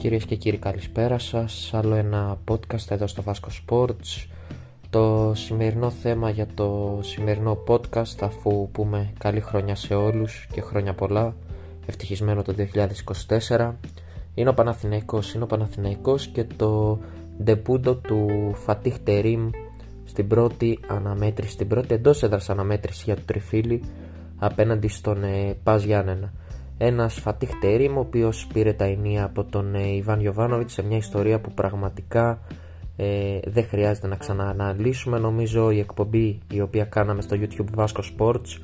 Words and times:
Κυρίες 0.00 0.24
και 0.24 0.36
κύριοι 0.36 0.56
καλησπέρα 0.56 1.18
σας. 1.18 1.70
Άλλο 1.74 1.94
ένα 1.94 2.38
podcast 2.48 2.90
εδώ 2.90 3.06
στο 3.06 3.22
Vasco 3.26 3.48
Sports. 3.66 4.26
Το 4.90 5.32
σημερινό 5.34 5.90
θέμα 5.90 6.30
για 6.30 6.46
το 6.54 6.98
σημερινό 7.02 7.58
podcast 7.66 8.16
Αφού 8.20 8.68
πούμε 8.72 9.12
καλή 9.18 9.40
χρονιά 9.40 9.74
σε 9.74 9.94
όλους 9.94 10.48
και 10.52 10.60
χρόνια 10.60 10.94
πολλά 10.94 11.34
Ευτυχισμένο 11.86 12.42
το 12.42 12.54
2024 13.48 13.72
Είναι 14.34 14.48
ο 14.48 14.54
Παναθηναϊκός 14.54 15.34
Είναι 15.34 15.44
ο 15.44 15.46
Παναθηναϊκός 15.46 16.26
και 16.26 16.44
το 16.56 16.98
ντεπούντο 17.42 17.94
του 17.94 18.52
Φατίχ 18.54 18.98
Τερίμ 18.98 19.50
Στην 20.04 20.28
πρώτη 20.28 20.78
αναμέτρηση 20.86 21.52
Στην 21.52 21.68
πρώτη 21.68 21.94
εντός 21.94 22.22
έδρας 22.22 22.50
αναμέτρηση 22.50 23.02
για 23.04 23.14
το 23.14 23.22
τριφύλι 23.24 23.82
Απέναντι 24.38 24.88
στον 24.88 25.24
ε, 25.24 25.56
Πας 25.62 25.82
Γιάννενα 25.82 26.32
ένας 26.82 27.14
Φατίχ 27.14 27.50
Τερίμ 27.60 27.96
ο 27.96 28.00
οποίος 28.00 28.46
πήρε 28.52 28.72
τα 28.72 28.84
ενία 28.84 29.24
από 29.24 29.44
τον 29.44 29.74
ε, 29.74 29.94
Ιβάν 29.94 30.20
Γιωβάνοβιτς 30.20 30.72
σε 30.72 30.82
μια 30.82 30.96
ιστορία 30.96 31.40
που 31.40 31.52
πραγματικά 31.52 32.38
ε, 32.96 33.38
δεν 33.46 33.64
χρειάζεται 33.64 34.06
να 34.06 34.16
ξανααναλύσουμε. 34.16 35.18
Νομίζω 35.18 35.70
η 35.70 35.78
εκπομπή 35.78 36.38
η 36.52 36.60
οποία 36.60 36.84
κάναμε 36.84 37.22
στο 37.22 37.36
YouTube 37.40 37.78
Vasco 37.78 38.00
Sports 38.16 38.58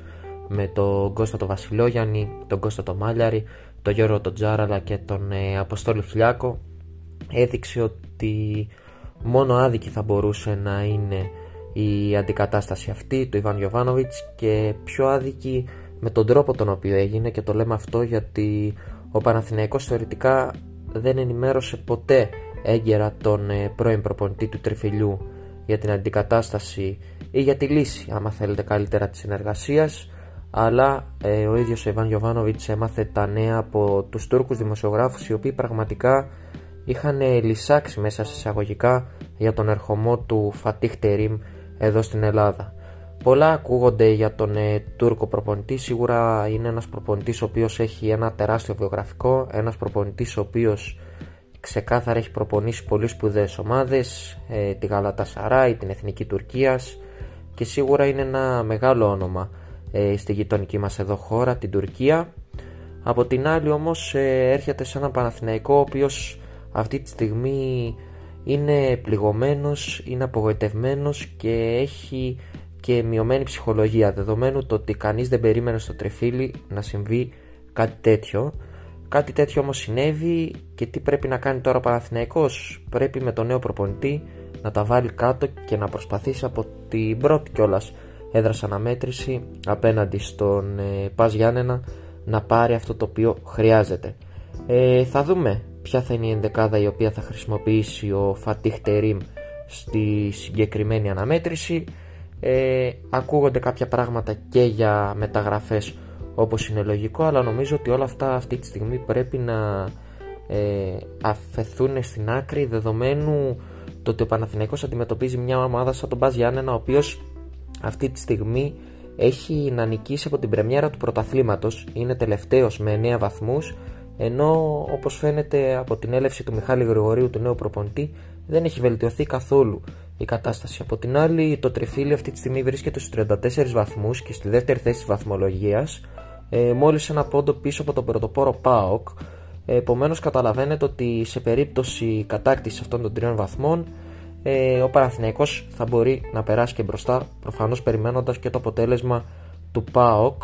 με 0.47 0.67
τον 0.67 1.13
Κώστα 1.13 1.37
το 1.37 1.45
Βασιλόγιαννη, 1.45 2.29
τον 2.47 2.59
Κώστα 2.59 2.83
το 2.83 2.95
Μάλιαρη, 2.95 3.43
τον 3.81 3.93
Γιώργο 3.93 4.21
τον 4.21 4.33
Τζάραλα 4.33 4.79
και 4.79 4.97
τον 4.97 5.31
ε, 5.31 5.57
Αποστόλη 5.57 6.01
Φλιάκο 6.01 6.59
έδειξε 7.31 7.81
ότι 7.81 8.67
μόνο 9.23 9.55
άδικη 9.55 9.89
θα 9.89 10.01
μπορούσε 10.01 10.59
να 10.63 10.83
είναι 10.83 11.29
η 11.73 12.17
αντικατάσταση 12.17 12.91
αυτή 12.91 13.27
του 13.27 13.37
Ιβάν 13.37 13.57
Γιωβάνοβιτς 13.57 14.33
και 14.35 14.73
πιο 14.83 15.07
άδικη 15.07 15.65
με 15.99 16.09
τον 16.09 16.25
τρόπο 16.25 16.53
τον 16.53 16.69
οποίο 16.69 16.95
έγινε 16.95 17.29
και 17.29 17.41
το 17.41 17.53
λέμε 17.53 17.73
αυτό 17.73 18.01
γιατί 18.01 18.73
ο 19.11 19.19
Παναθηναϊκός 19.19 19.85
θεωρητικά 19.85 20.53
δεν 20.91 21.17
ενημέρωσε 21.17 21.77
ποτέ 21.77 22.29
έγκαιρα 22.63 23.13
τον 23.21 23.49
ε, 23.49 23.73
πρώην 23.75 24.01
προπονητή 24.01 24.47
του 24.47 24.59
Τριφυλιού 24.59 25.19
για 25.65 25.77
την 25.77 25.91
αντικατάσταση 25.91 26.97
ή 27.31 27.41
για 27.41 27.55
τη 27.55 27.67
λύση 27.67 28.11
άμα 28.11 28.31
θέλετε 28.31 28.61
καλύτερα 28.61 29.07
της 29.09 29.19
συνεργασίας 29.19 30.11
αλλά 30.49 31.05
ε, 31.23 31.47
ο 31.47 31.55
ίδιος 31.55 31.85
ο 31.85 31.89
Ιβάν 31.89 32.07
Γιωβάνοβιτς 32.07 32.69
έμαθε 32.69 33.05
τα 33.13 33.27
νέα 33.27 33.57
από 33.57 34.07
τους 34.09 34.27
Τούρκους 34.27 34.57
δημοσιογράφους 34.57 35.27
οι 35.27 35.33
οποίοι 35.33 35.51
πραγματικά 35.51 36.27
είχαν 36.85 37.21
λυσάξει 37.21 37.99
μέσα 37.99 38.23
σε 38.23 38.33
εισαγωγικά 38.35 39.07
για 39.37 39.53
τον 39.53 39.69
ερχομό 39.69 40.17
του 40.17 40.51
Φατίχ 40.53 40.97
Τερίμ 40.97 41.37
εδώ 41.77 42.01
στην 42.01 42.23
Ελλάδα. 42.23 42.73
Πολλά 43.27 43.51
ακούγονται 43.51 44.09
για 44.09 44.35
τον 44.35 44.55
ε, 44.55 44.83
Τούρκο 44.95 45.27
προπονητή. 45.27 45.77
Σίγουρα 45.77 46.47
είναι 46.47 46.67
ένας 46.67 46.87
προπονητής 46.87 47.41
ο 47.41 47.45
οποίος 47.45 47.79
έχει 47.79 48.09
ένα 48.09 48.31
τεράστιο 48.31 48.75
βιογραφικό, 48.75 49.47
ένας 49.51 49.77
προπονητής 49.77 50.37
ο 50.37 50.41
οποίος 50.41 50.99
ξεκάθαρα 51.59 52.19
έχει 52.19 52.31
προπονήσει 52.31 52.85
πολύ 52.85 53.07
σπουδαίες 53.07 53.57
ομάδες, 53.57 54.37
ε, 54.49 54.73
τη 54.73 54.85
Γαλατά 54.85 55.23
Σαράι, 55.23 55.75
την 55.75 55.89
Εθνική 55.89 56.25
Τουρκίας 56.25 56.99
και 57.55 57.63
σίγουρα 57.63 58.05
είναι 58.05 58.21
ένα 58.21 58.63
μεγάλο 58.63 59.09
όνομα 59.09 59.49
ε, 59.91 60.17
στη 60.17 60.33
γειτονική 60.33 60.77
μας 60.77 60.99
εδώ 60.99 61.15
χώρα, 61.15 61.55
την 61.55 61.71
Τουρκία. 61.71 62.33
Από 63.03 63.25
την 63.25 63.47
άλλη 63.47 63.69
όμως 63.69 64.15
ε, 64.15 64.51
έρχεται 64.51 64.83
σε 64.83 64.97
ένα 64.97 65.11
Παναθηναϊκό 65.11 65.73
ο 65.73 65.79
οποίος 65.79 66.39
αυτή 66.71 66.99
τη 66.99 67.09
στιγμή 67.09 67.95
είναι 68.43 68.97
πληγωμένος, 68.97 70.01
είναι 70.05 70.23
απογοητευμένος 70.23 71.25
και 71.25 71.79
έχει 71.81 72.37
και 72.87 73.03
μειωμένη 73.03 73.43
ψυχολογία 73.43 74.11
δεδομένου 74.11 74.65
το 74.65 74.75
ότι 74.75 74.93
κανείς 74.93 75.29
δεν 75.29 75.39
περίμενε 75.39 75.77
στο 75.77 75.95
τρεφίλι 75.95 76.53
να 76.69 76.81
συμβεί 76.81 77.31
κάτι 77.73 77.93
τέτοιο. 78.01 78.53
Κάτι 79.09 79.31
τέτοιο 79.31 79.61
όμως 79.61 79.77
συνέβη 79.77 80.55
και 80.75 80.85
τι 80.85 80.99
πρέπει 80.99 81.27
να 81.27 81.37
κάνει 81.37 81.59
τώρα 81.59 81.77
ο 81.77 81.79
Παναθηναϊκός; 81.79 82.83
Πρέπει 82.89 83.21
με 83.21 83.31
τον 83.31 83.47
νέο 83.47 83.59
προπονητή 83.59 84.23
να 84.61 84.71
τα 84.71 84.83
βάλει 84.83 85.09
κάτω 85.09 85.47
και 85.65 85.77
να 85.77 85.87
προσπαθήσει 85.87 86.45
από 86.45 86.65
την 86.89 87.17
πρώτη 87.17 87.51
κιόλας 87.51 87.93
έδραση 88.31 88.65
αναμέτρηση 88.65 89.43
απέναντι 89.65 90.17
στον 90.17 90.79
ε, 90.79 91.09
Πας 91.15 91.33
Γιάννενα 91.33 91.83
να 92.25 92.41
πάρει 92.41 92.73
αυτό 92.73 92.95
το 92.95 93.05
οποίο 93.05 93.37
χρειάζεται. 93.45 94.15
Ε, 94.67 95.03
θα 95.03 95.23
δούμε 95.23 95.61
ποια 95.81 96.01
θα 96.01 96.13
είναι 96.13 96.27
η 96.27 96.31
ενδεκάδα 96.31 96.77
η 96.77 96.87
οποία 96.87 97.11
θα 97.11 97.21
χρησιμοποιήσει 97.21 98.11
ο 98.11 98.35
Φατίχ 98.39 98.79
Τερίμ 98.79 99.17
στη 99.67 100.29
συγκεκριμένη 100.31 101.09
αναμέτρηση 101.09 101.83
ε, 102.39 102.89
ακούγονται 103.09 103.59
κάποια 103.59 103.87
πράγματα 103.87 104.33
και 104.49 104.61
για 104.61 105.13
μεταγραφές 105.17 105.93
όπως 106.35 106.67
είναι 106.69 106.83
λογικό 106.83 107.23
αλλά 107.23 107.41
νομίζω 107.41 107.75
ότι 107.75 107.89
όλα 107.89 108.03
αυτά 108.03 108.35
αυτή 108.35 108.57
τη 108.57 108.65
στιγμή 108.65 108.97
πρέπει 108.97 109.37
να 109.37 109.87
ε, 110.47 110.97
αφαιθούν 111.21 112.03
στην 112.03 112.29
άκρη 112.29 112.65
δεδομένου 112.65 113.57
το 114.03 114.11
ότι 114.11 114.23
ο 114.23 114.25
Παναθηναϊκός 114.25 114.83
αντιμετωπίζει 114.83 115.37
μια 115.37 115.63
ομάδα 115.63 115.93
σαν 115.93 116.09
τον 116.09 116.17
Μπάζ 116.17 116.35
Γιάννενα 116.35 116.71
ο 116.71 116.75
οποίος 116.75 117.21
αυτή 117.81 118.09
τη 118.09 118.19
στιγμή 118.19 118.73
έχει 119.15 119.71
να 119.75 119.85
νικήσει 119.85 120.27
από 120.27 120.37
την 120.37 120.49
πρεμιέρα 120.49 120.89
του 120.89 120.97
πρωταθλήματος. 120.97 121.87
Είναι 121.93 122.15
τελευταίος 122.15 122.79
με 122.79 122.99
9 123.15 123.17
βαθμούς 123.19 123.75
ενώ 124.17 124.81
όπως 124.91 125.15
φαίνεται 125.15 125.75
από 125.75 125.97
την 125.97 126.13
έλευση 126.13 126.43
του 126.43 126.53
Μιχάλη 126.53 126.83
Γρηγορίου 126.83 127.29
του 127.29 127.39
νέου 127.39 127.55
προπονητή 127.55 128.13
δεν 128.47 128.63
έχει 128.63 128.79
βελτιωθεί 128.79 129.25
καθόλου 129.25 129.81
η 130.17 130.25
κατάσταση. 130.25 130.81
Από 130.81 130.97
την 130.97 131.17
άλλη, 131.17 131.57
το 131.57 131.71
τριφύλι 131.71 132.13
αυτή 132.13 132.31
τη 132.31 132.37
στιγμή 132.37 132.63
βρίσκεται 132.63 132.99
στους 132.99 133.25
34 133.27 133.71
βαθμούς 133.73 134.21
και 134.21 134.33
στη 134.33 134.49
δεύτερη 134.49 134.79
θέση 134.79 134.97
της 134.97 135.05
βαθμολογίας, 135.07 136.01
ε, 136.49 136.73
μόλις 136.73 137.09
ένα 137.09 137.23
πόντο 137.23 137.53
πίσω 137.53 137.81
από 137.81 137.93
τον 137.93 138.05
πρωτοπόρο 138.05 138.53
ΠΑΟΚ. 138.53 139.07
Ε, 139.65 139.75
Επομένως, 139.75 140.19
καταλαβαίνετε 140.19 140.85
ότι 140.85 141.23
σε 141.25 141.39
περίπτωση 141.39 142.23
κατάκτησης 142.27 142.79
αυτών 142.81 143.01
των 143.01 143.13
τριών 143.13 143.35
βαθμών, 143.35 143.85
ε, 144.43 144.81
ο 144.81 144.89
Παναθηναϊκός 144.89 145.67
θα 145.69 145.85
μπορεί 145.85 146.21
να 146.33 146.43
περάσει 146.43 146.73
και 146.73 146.83
μπροστά, 146.83 147.21
προφανώς 147.41 147.83
περιμένοντας 147.83 148.37
και 148.37 148.49
το 148.49 148.57
αποτέλεσμα 148.57 149.25
του 149.71 149.83
ΠΑΟΚ, 149.83 150.43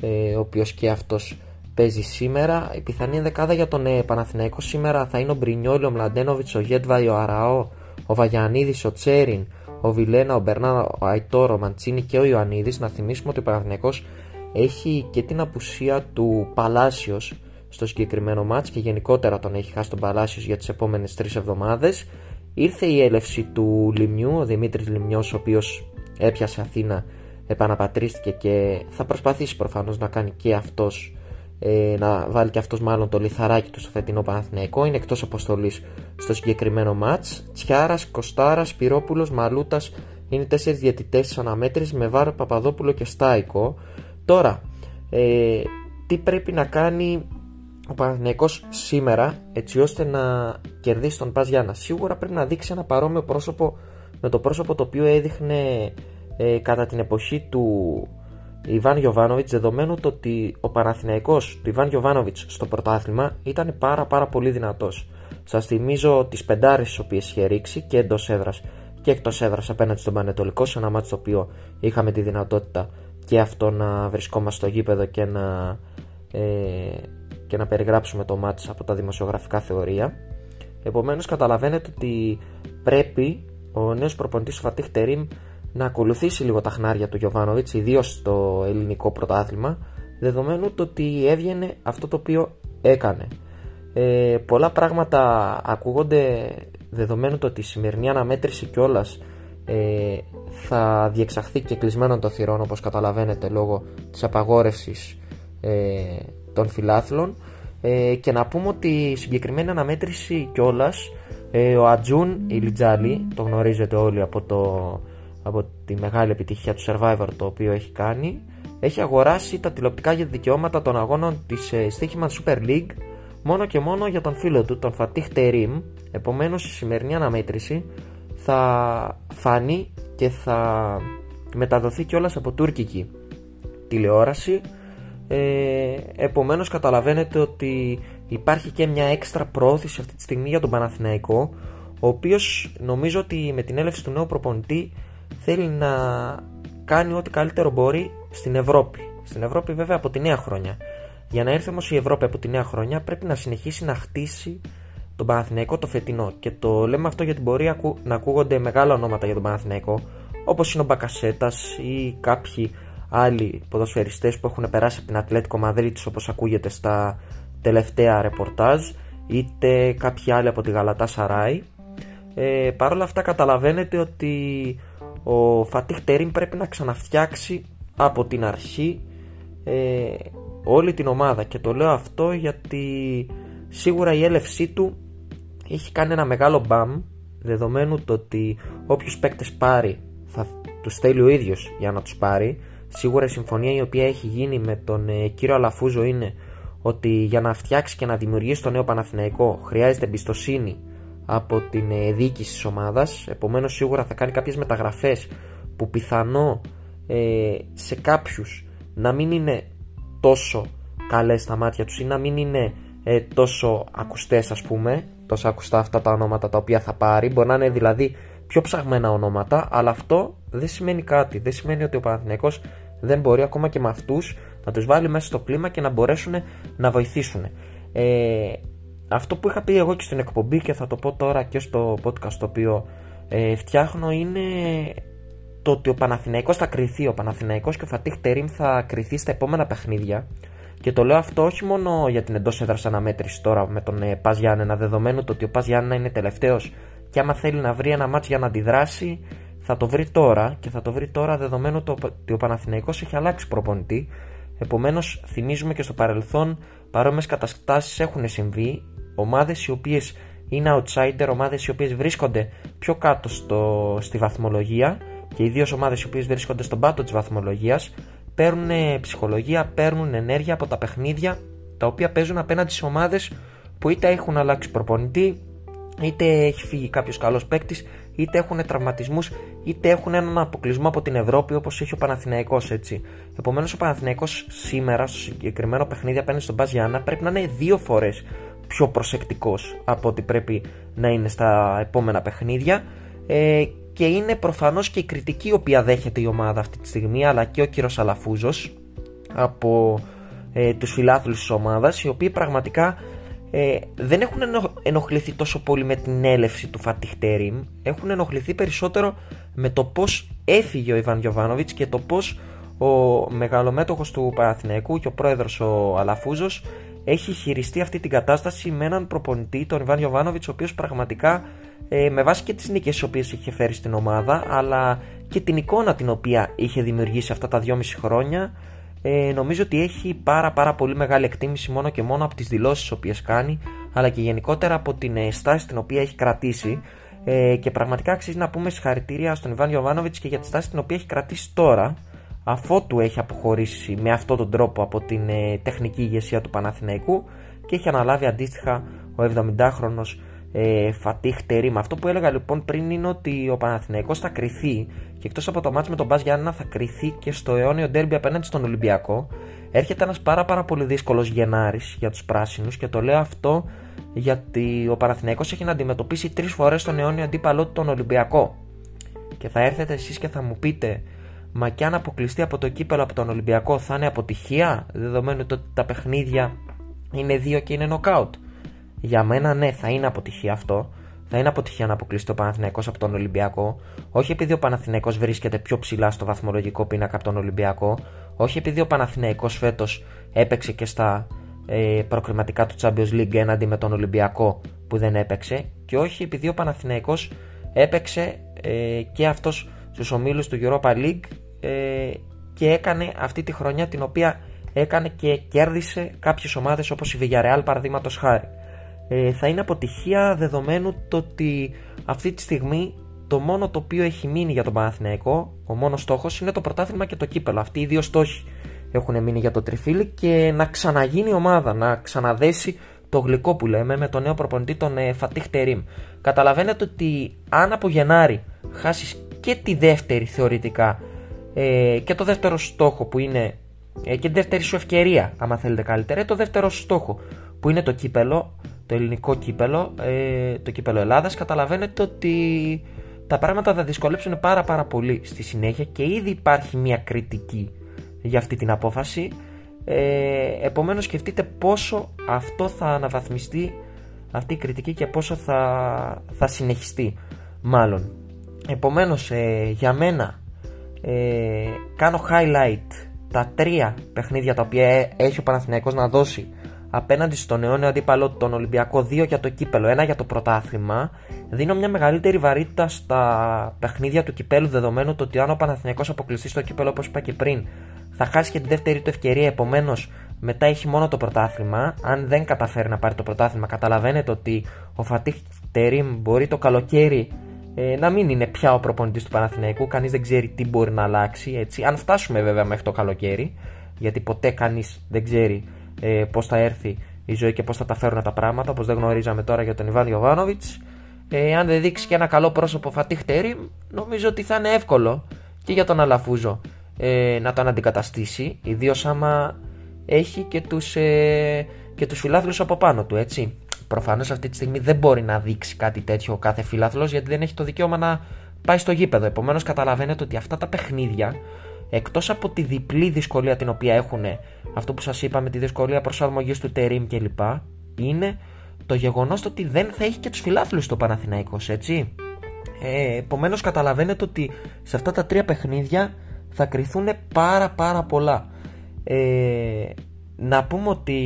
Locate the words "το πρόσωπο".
54.28-54.74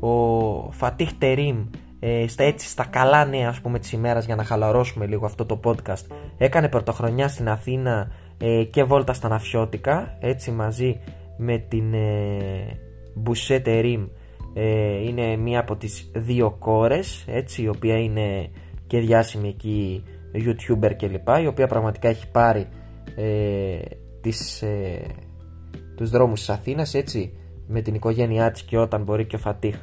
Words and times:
ο 0.00 0.72
Φατίχ 0.72 1.12
Τερίμ 1.18 1.66
ε, 2.00 2.24
στα, 2.28 2.44
έτσι, 2.44 2.68
στα 2.68 2.84
καλά 2.84 3.24
νέα 3.24 3.48
ας 3.48 3.60
πούμε 3.60 3.78
της 3.78 3.92
ημέρας 3.92 4.24
για 4.26 4.36
να 4.36 4.44
χαλαρώσουμε 4.44 5.06
λίγο 5.06 5.26
αυτό 5.26 5.46
το 5.46 5.60
podcast 5.64 6.06
έκανε 6.38 6.68
πρωτοχρονιά 6.68 7.28
στην 7.28 7.48
Αθήνα 7.48 8.10
ε, 8.38 8.64
και 8.64 8.84
βόλτα 8.84 9.12
στα 9.12 9.28
Ναφιώτικα 9.28 10.16
έτσι 10.20 10.50
μαζί 10.50 11.00
με 11.36 11.58
την 11.58 11.94
ε, 11.94 12.78
Μπουσέ 13.14 13.60
Τερίμ 13.60 14.06
ε, 14.54 15.02
είναι 15.02 15.36
μία 15.36 15.60
από 15.60 15.76
τις 15.76 16.10
δύο 16.14 16.56
κόρες 16.58 17.24
έτσι 17.28 17.62
η 17.62 17.68
οποία 17.68 17.98
είναι 17.98 18.50
και 18.86 18.98
διάσημη 18.98 19.48
εκεί 19.48 20.04
youtuber 20.34 20.92
κλπ 20.96 21.28
η 21.42 21.46
οποία 21.46 21.66
πραγματικά 21.66 22.08
έχει 22.08 22.30
πάρει 22.30 22.68
ε, 23.16 23.78
τις, 24.20 24.62
ε, 24.62 25.02
τους 25.96 26.10
δρόμους 26.10 26.38
της 26.38 26.48
Αθήνας 26.48 26.94
έτσι 26.94 27.32
με 27.66 27.80
την 27.80 27.94
οικογένειά 27.94 28.50
της 28.50 28.62
και 28.62 28.78
όταν 28.78 29.02
μπορεί 29.02 29.26
και 29.26 29.36
ο 29.36 29.38
Φατίχ 29.38 29.76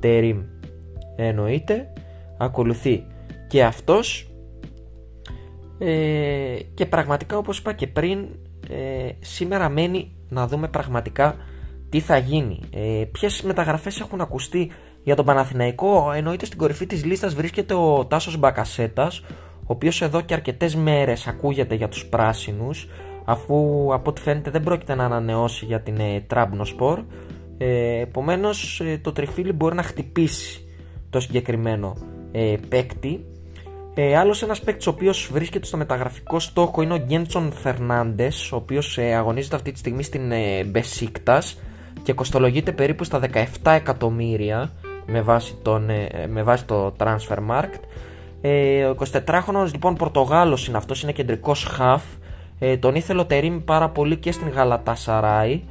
Τερίμ. 0.00 0.42
Εννοείται 1.16 1.92
ακολουθεί 2.38 3.06
και 3.48 3.64
αυτός 3.64 4.30
ε, 5.78 6.56
και 6.74 6.86
πραγματικά 6.86 7.36
όπως 7.36 7.58
είπα 7.58 7.72
και 7.72 7.86
πριν 7.86 8.18
ε, 8.68 9.10
σήμερα 9.20 9.68
μένει 9.68 10.12
να 10.28 10.46
δούμε 10.46 10.68
πραγματικά 10.68 11.36
τι 11.88 12.00
θα 12.00 12.16
γίνει. 12.16 12.60
Ε, 12.74 13.04
ποιες 13.12 13.42
μεταγραφές 13.42 14.00
έχουν 14.00 14.20
ακουστεί 14.20 14.70
για 15.02 15.16
τον 15.16 15.24
Παναθηναϊκό. 15.24 16.12
Εννοείται 16.14 16.46
στην 16.46 16.58
κορυφή 16.58 16.86
της 16.86 17.04
λίστας 17.04 17.34
βρίσκεται 17.34 17.74
ο 17.74 18.06
Τάσος 18.06 18.36
Μπακασέτας 18.36 19.22
ο 19.60 19.72
οποίος 19.72 20.02
εδώ 20.02 20.20
και 20.20 20.34
αρκετές 20.34 20.74
μέρες 20.74 21.26
ακούγεται 21.26 21.74
για 21.74 21.88
τους 21.88 22.06
πράσινους 22.06 22.88
αφού 23.24 23.88
από 23.92 24.10
ό,τι 24.10 24.20
φαίνεται 24.20 24.50
δεν 24.50 24.62
πρόκειται 24.62 24.94
να 24.94 25.04
ανανεώσει 25.04 25.64
για 25.64 25.80
την 25.80 25.96
ε, 26.00 26.20
Τραμπνοσπορ 26.20 27.02
ε, 27.58 28.00
επομένως 28.00 28.80
ε, 28.80 28.98
το 29.02 29.12
τριφύλι 29.12 29.52
μπορεί 29.52 29.74
να 29.74 29.82
χτυπήσει 29.82 30.68
το 31.10 31.20
συγκεκριμένο 31.20 31.96
ε, 32.32 32.54
παίκτη. 32.68 33.24
Ε, 33.94 34.16
άλλος 34.16 34.42
ένας 34.42 34.60
παίκτης 34.60 34.86
ο 34.86 34.90
οποίος 34.90 35.28
βρίσκεται 35.32 35.66
στο 35.66 35.76
μεταγραφικό 35.76 36.38
στόχο 36.38 36.82
είναι 36.82 36.94
ο 36.94 36.98
Γκέντσον 36.98 37.52
Φερνάντες 37.52 38.52
ο 38.52 38.56
οποίος 38.56 38.98
ε, 38.98 39.14
αγωνίζεται 39.14 39.56
αυτή 39.56 39.72
τη 39.72 39.78
στιγμή 39.78 40.02
στην 40.02 40.32
ε, 40.32 40.64
Μπεσίκτας 40.64 41.58
και 42.02 42.12
κοστολογείται 42.12 42.72
περίπου 42.72 43.04
στα 43.04 43.20
17 43.32 43.44
εκατομμύρια 43.64 44.72
με 45.06 45.20
βάση, 45.20 45.56
τον, 45.62 45.90
ε, 45.90 46.26
με 46.28 46.42
βάση 46.42 46.64
το 46.64 46.94
Transfer 46.98 47.38
Market. 47.50 47.80
Ε, 48.40 48.84
ο 48.84 48.96
24χρονος 48.98 49.72
λοιπόν 49.72 49.94
Πορτογάλος 49.94 50.68
είναι 50.68 50.76
αυτός 50.76 51.02
είναι 51.02 51.12
κεντρικός 51.12 51.64
χαφ. 51.64 52.02
Ε, 52.58 52.76
τον 52.76 52.94
ήθελε 52.94 53.20
ο 53.20 53.26
Τερίμ 53.26 53.64
πάρα 53.64 53.88
πολύ 53.88 54.16
και 54.16 54.32
στην 54.32 54.48
Γαλατασαράη. 54.48 55.62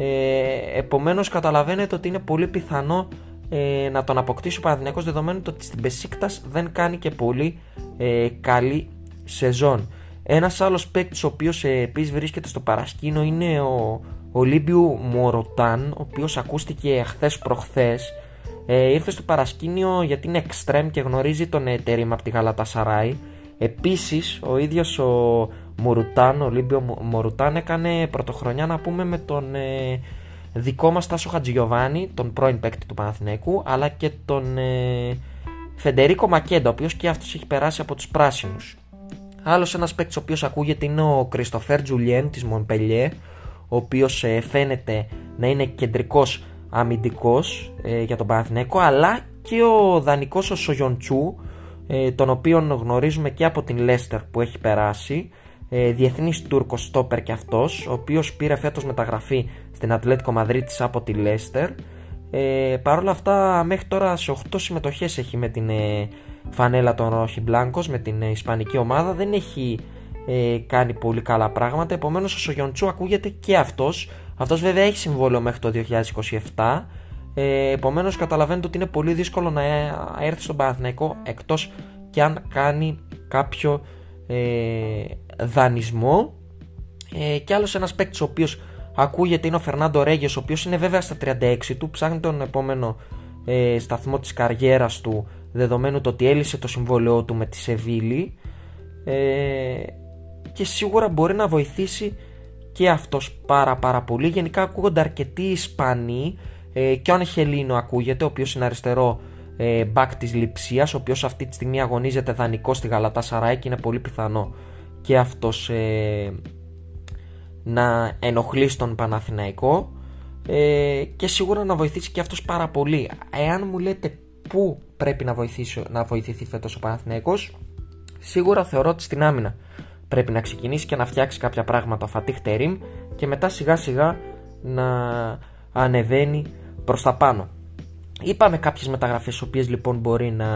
Ε, 0.00 0.78
επομένως 0.78 1.28
καταλαβαίνετε 1.28 1.94
ότι 1.94 2.08
είναι 2.08 2.18
πολύ 2.18 2.46
πιθανό 2.46 3.08
ε, 3.48 3.88
να 3.92 4.04
τον 4.04 4.18
αποκτήσει 4.18 4.58
ο 4.58 4.60
Παναθηναϊκός 4.60 5.04
δεδομένου 5.04 5.40
ότι 5.48 5.64
στην 5.64 5.82
Πεσίκτας 5.82 6.42
δεν 6.50 6.72
κάνει 6.72 6.96
και 6.96 7.10
πολύ 7.10 7.58
ε, 7.96 8.28
καλή 8.40 8.88
σεζόν. 9.24 9.88
Ένας 10.22 10.60
άλλος 10.60 10.88
παίκτης 10.88 11.24
ο 11.24 11.26
οποίος 11.26 11.64
ε, 11.64 11.80
επίσης 11.80 12.12
βρίσκεται 12.12 12.48
στο 12.48 12.60
παρασκήνιο 12.60 13.22
είναι 13.22 13.60
ο 13.60 14.00
Ολύμπιου 14.32 14.98
Μοροτάν 15.02 15.92
ο 15.96 16.00
οποίος 16.00 16.36
ακούστηκε 16.36 17.02
χθες 17.06 17.38
προχθές 17.38 18.12
ε, 18.66 18.92
ήρθε 18.92 19.10
στο 19.10 19.22
παρασκήνιο 19.22 20.02
γιατί 20.02 20.28
είναι 20.28 20.44
extreme 20.48 20.88
και 20.90 21.00
γνωρίζει 21.00 21.46
τον 21.46 21.64
Τερίμ 21.84 22.12
από 22.12 22.22
τη 22.22 22.30
Γαλατασαράη 22.30 23.16
Επίσης 23.58 24.40
ο 24.42 24.56
ίδιος 24.56 24.98
ο 24.98 25.48
Μουρουτάν, 25.78 26.42
ο 26.42 26.44
Ολύμπιο 26.44 26.98
Μουρουτάν 27.02 27.56
έκανε 27.56 28.06
πρωτοχρονιά 28.06 28.66
να 28.66 28.78
πούμε 28.78 29.04
με 29.04 29.18
τον 29.18 29.54
ε, 29.54 30.00
δικό 30.52 30.90
μας 30.90 31.06
Τάσο 31.06 31.28
Χατζηγιοβάνη, 31.28 32.10
τον 32.14 32.32
πρώην 32.32 32.60
παίκτη 32.60 32.86
του 32.86 32.94
Παναθηναϊκού, 32.94 33.62
αλλά 33.66 33.88
και 33.88 34.10
τον 34.24 34.58
ε, 34.58 35.16
Φεντερίκο 35.76 36.28
Μακέντα, 36.28 36.68
ο 36.68 36.72
οποίος 36.72 36.94
και 36.94 37.08
αυτός 37.08 37.34
έχει 37.34 37.46
περάσει 37.46 37.80
από 37.80 37.94
τους 37.94 38.08
πράσινους. 38.08 38.76
Άλλος 39.42 39.74
ένας 39.74 39.94
παίκτης 39.94 40.16
ο 40.16 40.20
οποίος 40.20 40.44
ακούγεται 40.44 40.86
είναι 40.86 41.02
ο 41.02 41.26
Κριστοφέρ 41.30 41.82
Τζουλιέν 41.82 42.30
της 42.30 42.44
Μονπελιέ, 42.44 43.10
ο 43.68 43.76
οποίος 43.76 44.24
ε, 44.24 44.40
φαίνεται 44.40 45.06
να 45.38 45.46
είναι 45.46 45.64
κεντρικός 45.64 46.44
αμυντικός 46.70 47.72
ε, 47.82 48.02
για 48.02 48.16
τον 48.16 48.26
Παναθηναϊκό, 48.26 48.78
αλλά 48.78 49.20
και 49.42 49.62
ο 49.62 50.00
δανεικός 50.00 50.50
ο 50.50 50.56
Σογιοντσού, 50.56 51.34
ε, 51.86 52.10
τον 52.10 52.30
οποίον 52.30 52.72
γνωρίζουμε 52.72 53.30
και 53.30 53.44
από 53.44 53.62
την 53.62 53.78
Λέστερ 53.78 54.20
που 54.20 54.40
έχει 54.40 54.58
περάσει 54.58 55.30
ε, 55.68 55.92
διεθνής 55.92 56.42
Τούρκος 56.42 56.84
στόπερ 56.84 57.22
και 57.22 57.32
αυτός 57.32 57.86
ο 57.86 57.92
οποίος 57.92 58.34
πήρε 58.34 58.56
φέτος 58.56 58.84
μεταγραφή 58.84 59.48
στην 59.74 59.92
Ατλέτικο 59.92 60.32
Μαδρίτης 60.32 60.80
από 60.80 61.00
τη 61.00 61.12
Λέστερ. 61.12 61.70
Ε, 62.30 62.76
Παρ' 62.82 62.98
όλα 62.98 63.10
αυτά 63.10 63.64
μέχρι 63.66 63.86
τώρα 63.86 64.16
σε 64.16 64.32
8 64.50 64.56
συμμετοχές 64.56 65.18
έχει 65.18 65.36
με 65.36 65.48
την 65.48 65.68
ε, 65.68 66.08
φανέλα 66.50 66.94
των 66.94 67.08
Ρόχι 67.08 67.40
Μπλάνκος 67.40 67.88
με 67.88 67.98
την 67.98 68.22
ε, 68.22 68.30
Ισπανική 68.30 68.76
ομάδα. 68.76 69.12
Δεν 69.12 69.32
έχει 69.32 69.78
ε, 70.26 70.58
κάνει 70.66 70.92
πολύ 70.94 71.22
καλά 71.22 71.50
πράγματα. 71.50 71.94
Επομένως 71.94 72.34
ο 72.34 72.38
Σογιοντσού 72.38 72.88
ακούγεται 72.88 73.28
και 73.28 73.56
αυτός. 73.56 74.10
Αυτός 74.36 74.60
βέβαια 74.60 74.82
έχει 74.82 74.96
συμβόλαιο 74.96 75.40
μέχρι 75.40 75.58
το 75.58 75.72
2027 76.54 76.82
ε, 77.40 77.70
επομένως 77.70 78.16
καταλαβαίνετε 78.16 78.66
ότι 78.66 78.76
είναι 78.76 78.86
πολύ 78.86 79.12
δύσκολο 79.12 79.50
να 79.50 79.62
έρθει 80.20 80.42
στον 80.42 80.56
Παναθηναϊκό 80.56 81.16
εκτός 81.22 81.72
και 82.10 82.22
αν 82.22 82.42
κάνει 82.48 82.98
κάποιο 83.28 83.80
ε, 84.26 84.36
δανεισμό. 85.40 86.34
Ε, 87.14 87.38
και 87.38 87.54
άλλος 87.54 87.74
ένας 87.74 87.94
παίκτης 87.94 88.20
ο 88.20 88.24
οποίος 88.24 88.60
ακούγεται 88.94 89.46
είναι 89.46 89.56
ο 89.56 89.60
Φερνάντο 89.60 90.02
Ρέγες 90.02 90.36
ο 90.36 90.40
οποίος 90.40 90.64
είναι 90.64 90.76
βέβαια 90.76 91.00
στα 91.00 91.16
36 91.20 91.76
του 91.78 91.90
ψάχνει 91.90 92.20
τον 92.20 92.40
επόμενο 92.40 92.96
ε, 93.44 93.78
σταθμό 93.78 94.18
της 94.18 94.32
καριέρας 94.32 95.00
του 95.00 95.26
δεδομένου 95.52 96.00
το 96.00 96.10
ότι 96.10 96.26
έλυσε 96.26 96.58
το 96.58 96.68
συμβόλαιό 96.68 97.24
του 97.24 97.34
με 97.34 97.46
τη 97.46 97.56
Σεβίλη. 97.56 98.34
Ε, 99.04 99.82
και 100.52 100.64
σίγουρα 100.64 101.08
μπορεί 101.08 101.34
να 101.34 101.48
βοηθήσει 101.48 102.16
και 102.72 102.90
αυτός 102.90 103.30
πάρα 103.46 103.76
πάρα 103.76 104.02
πολύ. 104.02 104.28
Γενικά 104.28 104.62
ακούγονται 104.62 105.00
αρκετοί 105.00 105.42
Ισπανοί. 105.42 106.38
Ε, 106.72 106.96
και 106.96 107.10
ο 107.10 107.14
Ανχελίνο 107.14 107.74
ακούγεται 107.74 108.24
ο 108.24 108.26
οποίος 108.26 108.54
είναι 108.54 108.64
αριστερό 108.64 109.20
ε, 109.56 109.84
back 109.94 110.08
της 110.18 110.34
Λιψίας 110.34 110.94
ο 110.94 110.96
οποίος 110.96 111.24
αυτή 111.24 111.46
τη 111.46 111.54
στιγμή 111.54 111.80
αγωνίζεται 111.80 112.32
δανεικό 112.32 112.74
στη 112.74 112.88
Γαλατά 112.88 113.20
Σαράι 113.20 113.56
και 113.56 113.68
είναι 113.68 113.76
πολύ 113.76 114.00
πιθανό 114.00 114.54
και 115.08 115.18
αυτός 115.18 115.68
ε, 115.68 116.32
να 117.64 118.12
ενοχλεί 118.18 118.68
στον 118.68 118.94
Παναθηναϊκό 118.94 119.92
ε, 120.48 121.04
και 121.16 121.26
σίγουρα 121.26 121.64
να 121.64 121.74
βοηθήσει 121.76 122.10
και 122.10 122.20
αυτός 122.20 122.42
πάρα 122.42 122.68
πολύ. 122.68 123.10
Εάν 123.30 123.68
μου 123.70 123.78
λέτε 123.78 124.18
πού 124.48 124.82
πρέπει 124.96 125.24
να, 125.24 125.34
βοηθήσει, 125.34 125.82
να 125.90 126.04
βοηθηθεί 126.04 126.44
φέτος 126.44 126.76
ο 126.76 126.78
Παναθηναϊκός, 126.78 127.56
σίγουρα 128.18 128.64
θεωρώ 128.64 128.90
ότι 128.90 129.02
στην 129.02 129.22
άμυνα 129.22 129.56
πρέπει 130.08 130.32
να 130.32 130.40
ξεκινήσει 130.40 130.86
και 130.86 130.96
να 130.96 131.06
φτιάξει 131.06 131.38
κάποια 131.38 131.64
πράγματα 131.64 132.04
ο 132.04 132.08
Φατίχ 132.08 132.40
Τερίμ 132.40 132.78
και 133.16 133.26
μετά 133.26 133.48
σιγά 133.48 133.76
σιγά 133.76 134.18
να 134.62 134.88
ανεβαίνει 135.72 136.44
προς 136.84 137.02
τα 137.02 137.14
πάνω. 137.14 137.48
Είπαμε 138.22 138.58
κάποιες 138.58 138.88
μεταγραφές 138.88 139.38
οι 139.38 139.44
οποίες 139.44 139.68
λοιπόν 139.68 139.98
μπορεί 139.98 140.30
να 140.30 140.46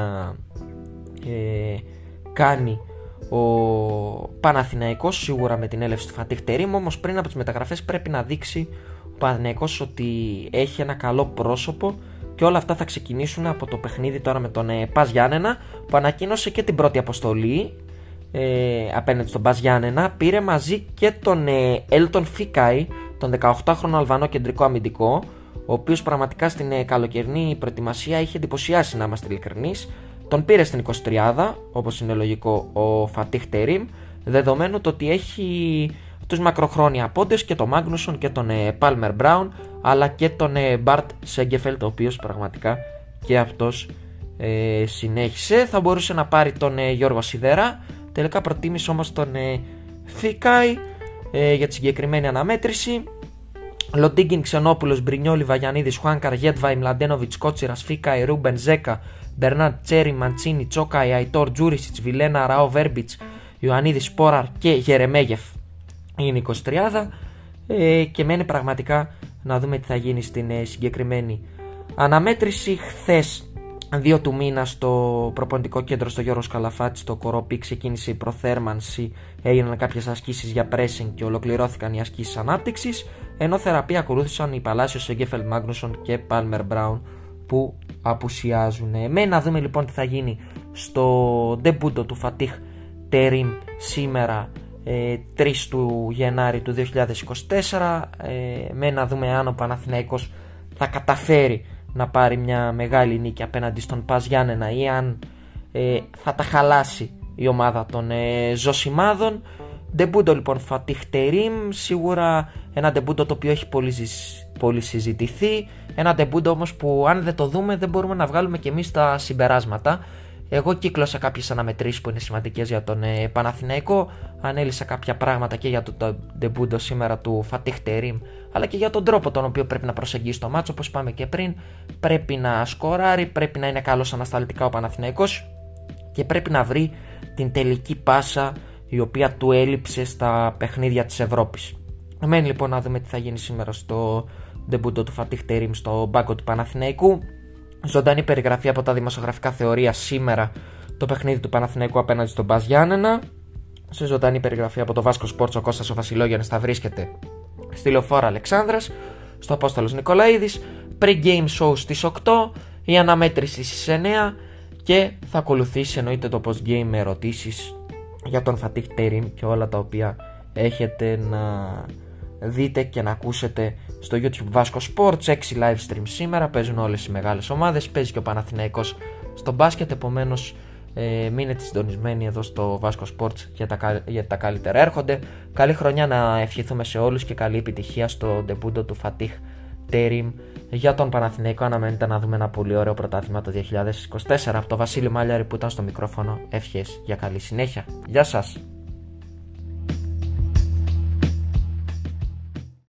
ε, 1.26 1.76
κάνει 2.32 2.80
ο 3.30 3.38
Παναθηναϊκός 4.40 5.22
σίγουρα 5.22 5.56
με 5.56 5.68
την 5.68 5.82
έλευση 5.82 6.06
του 6.08 6.14
Φατίχ 6.14 6.40
Τερίμ 6.40 6.74
όμως 6.74 6.98
πριν 6.98 7.18
από 7.18 7.26
τις 7.26 7.36
μεταγραφές 7.36 7.82
πρέπει 7.82 8.10
να 8.10 8.22
δείξει 8.22 8.68
ο 9.04 9.18
Παναθηναϊκός 9.18 9.80
ότι 9.80 10.04
έχει 10.50 10.80
ένα 10.80 10.94
καλό 10.94 11.26
πρόσωπο 11.26 11.94
και 12.34 12.44
όλα 12.44 12.58
αυτά 12.58 12.74
θα 12.74 12.84
ξεκινήσουν 12.84 13.46
από 13.46 13.66
το 13.66 13.76
παιχνίδι 13.76 14.20
τώρα 14.20 14.38
με 14.38 14.48
τον 14.48 14.70
ε, 14.70 14.86
Πας 14.86 15.10
Γιάννενα 15.10 15.56
που 15.88 15.96
ανακοίνωσε 15.96 16.50
και 16.50 16.62
την 16.62 16.74
πρώτη 16.74 16.98
αποστολή 16.98 17.72
ε, 18.32 18.88
απέναντι 18.94 19.28
στον 19.28 19.42
Πας 19.42 19.58
Γιάννενα 19.58 20.10
πήρε 20.16 20.40
μαζί 20.40 20.86
και 20.94 21.12
τον 21.22 21.48
ε, 21.48 21.84
Έλτον 21.88 22.24
Φίκαη 22.24 22.86
τον 23.18 23.34
18χρονο 23.40 23.92
Αλβανό 23.92 24.26
κεντρικό 24.26 24.64
αμυντικό 24.64 25.22
ο 25.66 25.72
οποίος 25.72 26.02
πραγματικά 26.02 26.48
στην 26.48 26.72
ε, 26.72 26.82
καλοκαιρινή 26.82 27.56
προετοιμασία 27.58 28.20
είχε 28.20 28.36
εντυπωσιάσει 28.36 28.96
να 28.96 29.04
είμαστε 29.04 29.26
ειλικρινείς. 29.30 29.88
Τον 30.32 30.44
πήρε 30.44 30.64
στην 30.64 30.84
23 31.04 31.54
όπως 31.72 32.00
είναι 32.00 32.12
λογικό 32.12 32.70
ο 32.72 33.06
Φατίχ 33.06 33.46
Τερίμ, 33.46 33.86
δεδομένου 34.24 34.80
το 34.80 34.90
ότι 34.90 35.10
έχει 35.10 35.90
τους 36.26 36.38
μακροχρόνια 36.38 37.08
απόντες 37.08 37.34
και 37.34 37.54
τον 37.54 37.68
Μάγνουσον 37.68 38.18
και 38.18 38.28
τον 38.28 38.50
Πάλμερ 38.78 39.12
Μπράουν, 39.14 39.54
αλλά 39.80 40.08
και 40.08 40.28
τον 40.28 40.54
Μπαρτ 40.80 41.10
Σένκεφελντ, 41.24 41.82
ο 41.82 41.86
οποίος 41.86 42.16
πραγματικά 42.16 42.78
και 43.24 43.38
αυτός 43.38 43.88
ε, 44.38 44.84
συνέχισε. 44.86 45.66
Θα 45.66 45.80
μπορούσε 45.80 46.14
να 46.14 46.26
πάρει 46.26 46.52
τον 46.52 46.78
ε, 46.78 46.90
Γιώργο 46.90 47.22
Σιδέρα, 47.22 47.82
τελικά 48.12 48.40
προτίμησε 48.40 48.90
όμως 48.90 49.12
τον 49.12 49.34
ε, 49.34 49.60
Φίκαϊ 50.04 50.78
ε, 51.30 51.54
για 51.54 51.68
τη 51.68 51.74
συγκεκριμένη 51.74 52.26
αναμέτρηση. 52.26 53.04
Λοντίγκιν, 53.94 54.42
Ξενόπουλος, 54.42 55.00
Μπρινιόλη, 55.00 55.44
Βαγιανίδης, 55.44 55.96
Χουάνκαρ, 55.96 56.32
Γέντβαϊ, 56.32 56.76
Μλαντένοβιτς, 56.76 57.32
Κότσιρα, 57.38 57.74
Φίκα, 57.74 58.24
Ρούμπεν, 58.24 58.56
Ζέκα, 58.56 59.00
Μπερνάντ, 59.36 59.74
Τσέρι, 59.82 60.12
Μαντσίνη, 60.12 60.66
Τσόκα, 60.66 60.98
Αϊτόρ, 60.98 61.50
Τζούρισιτς, 61.50 62.00
Βιλένα, 62.00 62.46
Ραό, 62.46 62.68
Βέρμπιτς, 62.68 63.16
Ιωαννίδης, 63.58 64.04
Σπόραρ 64.04 64.44
και 64.58 64.70
Γερεμέγεφ. 64.70 65.40
Είναι 66.16 66.42
23 66.64 67.08
ε, 67.66 68.04
και 68.04 68.24
μένει 68.24 68.44
πραγματικά 68.44 69.14
να 69.42 69.60
δούμε 69.60 69.78
τι 69.78 69.86
θα 69.86 69.96
γίνει 69.96 70.22
στην 70.22 70.50
ε, 70.50 70.64
συγκεκριμένη 70.64 71.40
αναμέτρηση. 71.94 72.76
Χθες 72.76 73.51
2 73.98 74.20
του 74.22 74.34
μήνα 74.34 74.64
στο 74.64 75.30
προπονητικό 75.34 75.80
κέντρο 75.80 76.08
στο 76.08 76.20
Γιώργος 76.20 76.46
Καλαφάτης 76.48 77.00
στο 77.00 77.16
Κορόπι 77.16 77.58
ξεκίνησε 77.58 78.10
η 78.10 78.14
προθέρμανση, 78.14 79.12
έγιναν 79.42 79.76
κάποιες 79.76 80.06
ασκήσεις 80.06 80.50
για 80.50 80.68
pressing 80.72 81.10
και 81.14 81.24
ολοκληρώθηκαν 81.24 81.92
οι 81.92 82.00
ασκήσεις 82.00 82.36
ανάπτυξης 82.36 83.06
ενώ 83.38 83.58
θεραπεία 83.58 83.98
ακολούθησαν 83.98 84.52
οι 84.52 84.60
Παλάσιος 84.60 85.08
Εγκέφελ 85.08 85.46
Μάγνουσον 85.46 86.02
και 86.02 86.18
Πάλμερ 86.18 86.64
Μπράουν 86.64 87.02
που 87.46 87.78
απουσιάζουν. 88.02 89.10
Με 89.10 89.24
να 89.24 89.40
δούμε 89.40 89.60
λοιπόν 89.60 89.86
τι 89.86 89.92
θα 89.92 90.02
γίνει 90.02 90.38
στο 90.72 91.58
ντεμπούντο 91.60 92.04
του 92.04 92.14
Φατίχ 92.14 92.58
Τερίμ 93.08 93.48
σήμερα 93.78 94.50
3 94.84 94.88
ε, 94.88 95.18
του 95.70 96.08
Γενάρη 96.10 96.60
του 96.60 96.74
2024 97.70 98.02
ε, 98.16 98.72
με 98.72 98.90
να 98.90 99.06
δούμε 99.06 99.34
αν 99.34 99.48
ο 99.48 99.52
Παναθηναϊκός 99.52 100.32
θα 100.74 100.86
καταφέρει 100.86 101.64
να 101.92 102.08
πάρει 102.08 102.36
μια 102.36 102.72
μεγάλη 102.72 103.18
νίκη 103.18 103.42
απέναντι 103.42 103.80
στον 103.80 104.04
Πας 104.04 104.26
Γιάννενα 104.26 104.70
ή 104.70 104.88
αν 104.88 105.18
ε, 105.72 105.98
θα 106.18 106.34
τα 106.34 106.42
χαλάσει 106.42 107.10
η 107.34 107.46
ομάδα 107.46 107.86
των 107.92 108.10
ε, 108.10 108.52
Ζωσιμάδων. 108.54 109.42
Ντεμπούντο 109.96 110.34
λοιπόν 110.34 110.58
Φατίχ 110.58 111.06
Τερίμ, 111.10 111.52
σίγουρα 111.68 112.52
ένα 112.74 112.92
ντεμπούντο 112.92 113.26
το 113.26 113.34
οποίο 113.34 113.50
έχει 113.50 113.68
πολύ, 113.68 113.94
πολύ 114.58 114.80
συζητηθεί. 114.80 115.68
Ένα 115.94 116.14
ντεμπούντο 116.14 116.50
όμως 116.50 116.74
που 116.74 117.04
αν 117.08 117.22
δεν 117.22 117.34
το 117.34 117.46
δούμε 117.46 117.76
δεν 117.76 117.88
μπορούμε 117.88 118.14
να 118.14 118.26
βγάλουμε 118.26 118.58
και 118.58 118.68
εμείς 118.68 118.90
τα 118.90 119.18
συμπεράσματα. 119.18 120.04
Εγώ 120.48 120.74
κύκλωσα 120.74 121.18
κάποιες 121.18 121.50
αναμετρήσεις 121.50 122.00
που 122.00 122.10
είναι 122.10 122.18
σημαντικές 122.18 122.68
για 122.68 122.84
τον 122.84 123.02
ε, 123.02 123.28
Παναθηναϊκό. 123.28 124.10
Ανέλησα 124.40 124.84
κάποια 124.84 125.16
πράγματα 125.16 125.56
και 125.56 125.68
για 125.68 125.82
το 125.82 126.16
ντεμπούντο 126.38 126.78
σήμερα 126.78 127.18
του 127.18 127.42
Φατίχ 127.42 127.80
Τερίμ 127.80 128.18
αλλά 128.52 128.66
και 128.66 128.76
για 128.76 128.90
τον 128.90 129.04
τρόπο 129.04 129.30
τον 129.30 129.44
οποίο 129.44 129.64
πρέπει 129.64 129.86
να 129.86 129.92
προσεγγίσει 129.92 130.40
το 130.40 130.48
μάτσο 130.48 130.72
όπως 130.72 130.86
είπαμε 130.86 131.12
και 131.12 131.26
πριν. 131.26 131.54
Πρέπει 132.00 132.36
να 132.36 132.64
σκοράρει, 132.64 133.26
πρέπει 133.26 133.58
να 133.58 133.68
είναι 133.68 133.80
καλός 133.80 134.12
ανασταλτικά 134.12 134.64
ο 134.64 134.68
Παναθηναϊκός 134.68 135.46
και 136.12 136.24
πρέπει 136.24 136.50
να 136.50 136.62
βρει 136.64 136.90
την 137.34 137.52
τελική 137.52 137.96
πάσα 137.96 138.52
η 138.86 139.00
οποία 139.00 139.32
του 139.32 139.52
έλειψε 139.52 140.04
στα 140.04 140.54
παιχνίδια 140.58 141.04
της 141.04 141.20
Ευρώπης. 141.20 141.76
Μένει 142.26 142.46
λοιπόν 142.46 142.70
να 142.70 142.80
δούμε 142.80 143.00
τι 143.00 143.08
θα 143.08 143.16
γίνει 143.16 143.38
σήμερα 143.38 143.72
στο 143.72 144.28
ντεμπούντο 144.68 145.02
του 145.02 145.12
Φατίχ 145.12 145.42
Τερίμ 145.42 145.72
στο 145.72 146.06
μπάγκο 146.06 146.34
του 146.34 146.44
Παναθηναϊκού. 146.44 147.18
Ζωντανή 147.86 148.22
περιγραφή 148.22 148.68
από 148.68 148.82
τα 148.82 148.92
δημοσιογραφικά 148.92 149.50
θεωρία 149.50 149.92
σήμερα 149.92 150.52
το 150.96 151.06
παιχνίδι 151.06 151.40
του 151.40 151.48
Παναθηναϊκού 151.48 151.98
απέναντι 151.98 152.30
στον 152.30 152.44
Μπαζ 152.44 152.66
Γιάννενα. 152.66 153.20
Σε 153.90 154.06
ζωντανή 154.06 154.40
περιγραφή 154.40 154.80
από 154.80 154.92
το 154.92 155.02
Βάσκο 155.02 155.26
Σπόρτσο 155.26 155.58
ο 155.58 155.62
Κώστας 155.62 155.90
ο 155.90 155.94
Βασιλόγιανης 155.94 156.46
θα 156.46 156.58
βρίσκεται 156.58 157.08
στη 157.74 157.90
Λεωφόρα 157.90 158.26
Αλεξάνδρας, 158.26 158.90
στο 159.38 159.54
Απόστολος 159.54 159.92
Νικολαίδης, 159.92 160.60
pre-game 160.98 161.44
show 161.58 161.72
στις 161.76 162.04
8, 162.04 162.10
η 162.84 162.98
αναμέτρηση 162.98 163.64
στις 163.64 163.88
9 163.88 164.34
και 164.82 165.10
θα 165.26 165.38
ακολουθήσει 165.38 165.98
εννοείται 165.98 166.28
το 166.28 166.40
post-game 166.44 166.84
με 166.84 166.98
ερωτήσεις 166.98 167.74
για 168.24 168.42
τον 168.42 168.56
Φατίχ 168.56 168.86
Τερίμ 168.86 169.24
και 169.34 169.44
όλα 169.44 169.68
τα 169.68 169.78
οποία 169.78 170.16
έχετε 170.52 171.16
να 171.30 171.40
δείτε 172.42 172.82
και 172.82 173.02
να 173.02 173.10
ακούσετε 173.10 173.74
στο 174.00 174.18
YouTube 174.20 174.60
Vasco 174.60 174.78
Sports. 174.94 175.24
6 175.24 175.34
live 175.34 175.76
stream 175.88 176.02
σήμερα 176.02 176.48
παίζουν 176.48 176.78
όλες 176.78 177.06
οι 177.06 177.10
μεγάλες 177.10 177.50
ομάδες 177.50 177.88
παίζει 177.88 178.12
και 178.12 178.18
ο 178.18 178.22
Παναθηναϊκός 178.22 178.96
στο 179.34 179.52
μπάσκετ 179.52 179.90
επομένως 179.90 180.54
ε, 180.94 181.28
μείνετε 181.32 181.64
συντονισμένοι 181.64 182.26
εδώ 182.26 182.42
στο 182.42 182.80
Vasco 182.82 183.04
Sports 183.18 183.46
για 183.52 183.66
τα, 183.66 184.02
για 184.06 184.26
τα 184.26 184.36
καλύτερα 184.36 184.80
έρχονται. 184.80 185.18
Καλή 185.52 185.72
χρονιά 185.72 186.06
να 186.06 186.40
ευχηθούμε 186.40 186.84
σε 186.84 186.98
όλους 186.98 187.24
και 187.24 187.34
καλή 187.34 187.56
επιτυχία 187.56 188.08
στο 188.08 188.42
ντεμπούντο 188.44 188.84
του 188.84 188.94
Φατίχ 188.94 189.32
Τερίμ 189.90 190.32
για 190.70 190.94
τον 190.94 191.10
Παναθηναϊκό 191.10 191.64
αναμένεται 191.64 192.06
να 192.06 192.18
δούμε 192.18 192.36
ένα 192.36 192.48
πολύ 192.48 192.76
ωραίο 192.76 192.94
πρωτάθλημα 192.94 193.40
το 193.40 193.52
2024 194.28 194.36
από 194.46 194.66
το 194.66 194.76
Βασίλη 194.76 195.08
Μάλιαρη 195.08 195.44
που 195.44 195.54
ήταν 195.54 195.70
στο 195.70 195.82
μικρόφωνο. 195.82 196.40
Ευχές 196.48 197.00
για 197.04 197.16
καλή 197.16 197.38
συνέχεια. 197.38 197.84
Γεια 198.06 198.24
σας 198.24 198.71